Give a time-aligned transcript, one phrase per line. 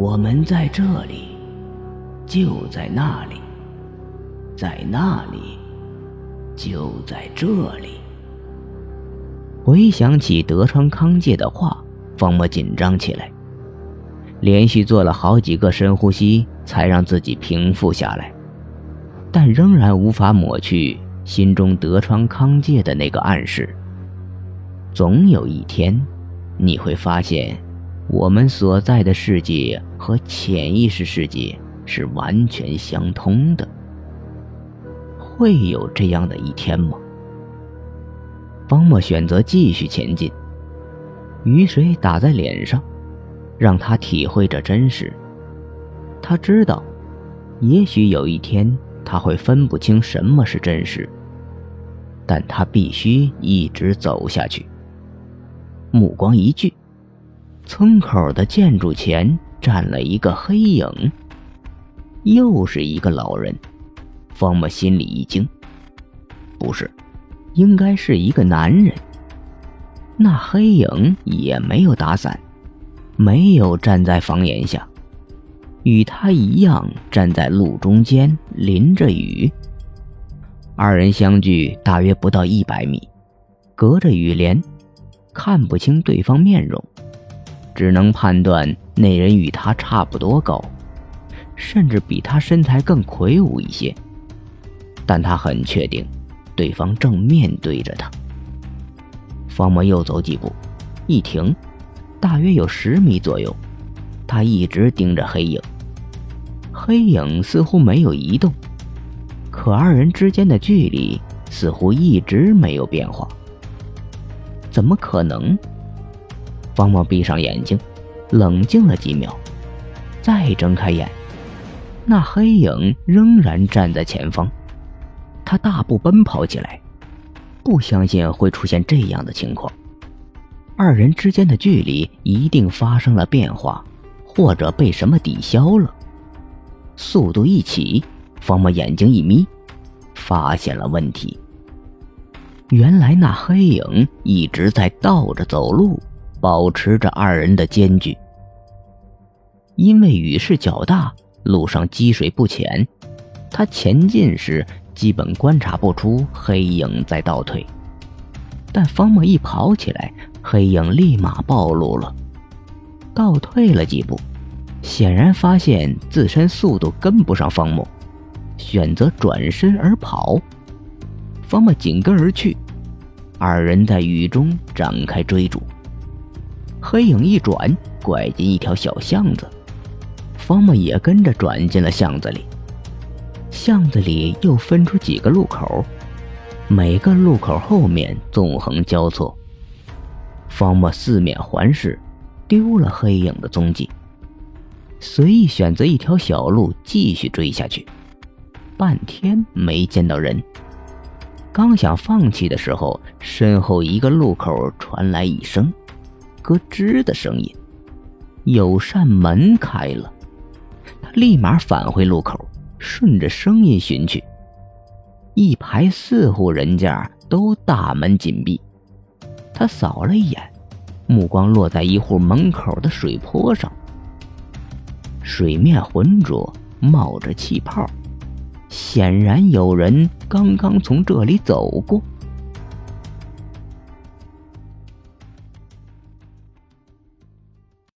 [0.00, 1.36] 我们在这里，
[2.24, 3.34] 就在那里，
[4.56, 5.58] 在那里，
[6.56, 8.00] 就在这里。
[9.62, 11.84] 回想起德川康介的话，
[12.16, 13.30] 方墨紧张起来，
[14.40, 18.32] 连续做了好几个深呼吸，才让自己平复下来，
[19.30, 23.68] 但仍然无法抹去心中德川康介的那个暗示。
[24.94, 26.00] 总有一天，
[26.56, 27.54] 你会发现。
[28.12, 33.66] 我们所在的世界和潜意识世界是完全相通的，
[35.16, 36.98] 会有这样的一天吗？
[38.68, 40.30] 方墨选择继续前进，
[41.44, 42.82] 雨水打在脸上，
[43.56, 45.12] 让他体会着真实。
[46.20, 46.82] 他知道，
[47.60, 51.08] 也许有一天他会分不清什么是真实，
[52.26, 54.66] 但他必须一直走下去。
[55.92, 56.72] 目光一聚。
[57.70, 60.90] 村口的建筑前站了一个黑影，
[62.24, 63.54] 又是一个老人。
[64.34, 65.48] 方木心里一惊，
[66.58, 66.90] 不是，
[67.54, 68.92] 应该是一个男人。
[70.16, 72.40] 那黑影也没有打伞，
[73.16, 74.84] 没有站在房檐下，
[75.84, 79.48] 与他一样站在路中间，淋着雨。
[80.74, 83.00] 二人相距大约不到一百米，
[83.76, 84.60] 隔着雨帘，
[85.32, 86.84] 看不清对方面容。
[87.80, 90.62] 只能判断那人与他差不多高，
[91.56, 93.94] 甚至比他身材更魁梧一些。
[95.06, 96.06] 但他很确定，
[96.54, 98.10] 对方正面对着他。
[99.48, 100.52] 方墨又走几步，
[101.06, 101.56] 一停，
[102.20, 103.56] 大约有十米左右，
[104.26, 105.58] 他一直盯着黑影。
[106.70, 108.52] 黑影似乎没有移动，
[109.50, 113.26] 可二人之间的距离似乎一直没有变化。
[114.70, 115.58] 怎么可能？
[116.80, 117.78] 方墨闭上眼睛，
[118.30, 119.38] 冷静了几秒，
[120.22, 121.06] 再睁开眼，
[122.06, 124.50] 那黑影仍然站在前方。
[125.44, 126.80] 他大步奔跑起来，
[127.62, 129.70] 不相信会出现这样的情况。
[130.74, 133.84] 二人之间的距离一定发生了变化，
[134.24, 135.94] 或者被什么抵消了。
[136.96, 138.02] 速度一起，
[138.40, 139.46] 方墨眼睛一眯，
[140.14, 141.38] 发现了问题。
[142.70, 146.00] 原来那黑影一直在倒着走路。
[146.40, 148.16] 保持着二人的间距。
[149.76, 151.12] 因为雨势较大，
[151.44, 152.86] 路上积水不浅，
[153.50, 157.64] 他前进时基本观察不出黑影在倒退。
[158.72, 160.12] 但方墨一跑起来，
[160.42, 162.14] 黑影立马暴露了，
[163.14, 164.18] 倒退了几步，
[164.82, 167.86] 显然发现自身速度跟不上方墨，
[168.56, 170.38] 选择转身而跑。
[171.42, 172.56] 方墨紧跟而去，
[173.38, 175.60] 二人在雨中展开追逐。
[176.80, 179.46] 黑影一转，拐进一条小巷子，
[180.36, 182.44] 方墨也跟着转进了巷子里。
[183.50, 185.84] 巷子里又分出几个路口，
[186.68, 189.36] 每个路口后面纵横交错。
[190.48, 191.98] 方墨四面环视，
[192.48, 193.88] 丢了黑影的踪迹，
[194.98, 197.86] 随意选择一条小路继续追下去。
[198.76, 200.42] 半天没见到人，
[201.52, 205.72] 刚想放弃的时候，身后一个路口传来一声。
[206.50, 207.54] 咯吱的声音，
[208.42, 210.12] 有扇门开了。
[211.00, 212.44] 他立马返回路口，
[212.76, 214.20] 顺着声音寻去。
[215.34, 218.60] 一排四户人家都大门紧闭。
[219.54, 220.42] 他扫了一眼，
[221.06, 223.70] 目光落在一户门口的水坡上。
[225.22, 227.88] 水面浑浊，冒着气泡，
[228.68, 232.02] 显然有人刚刚从这里走过。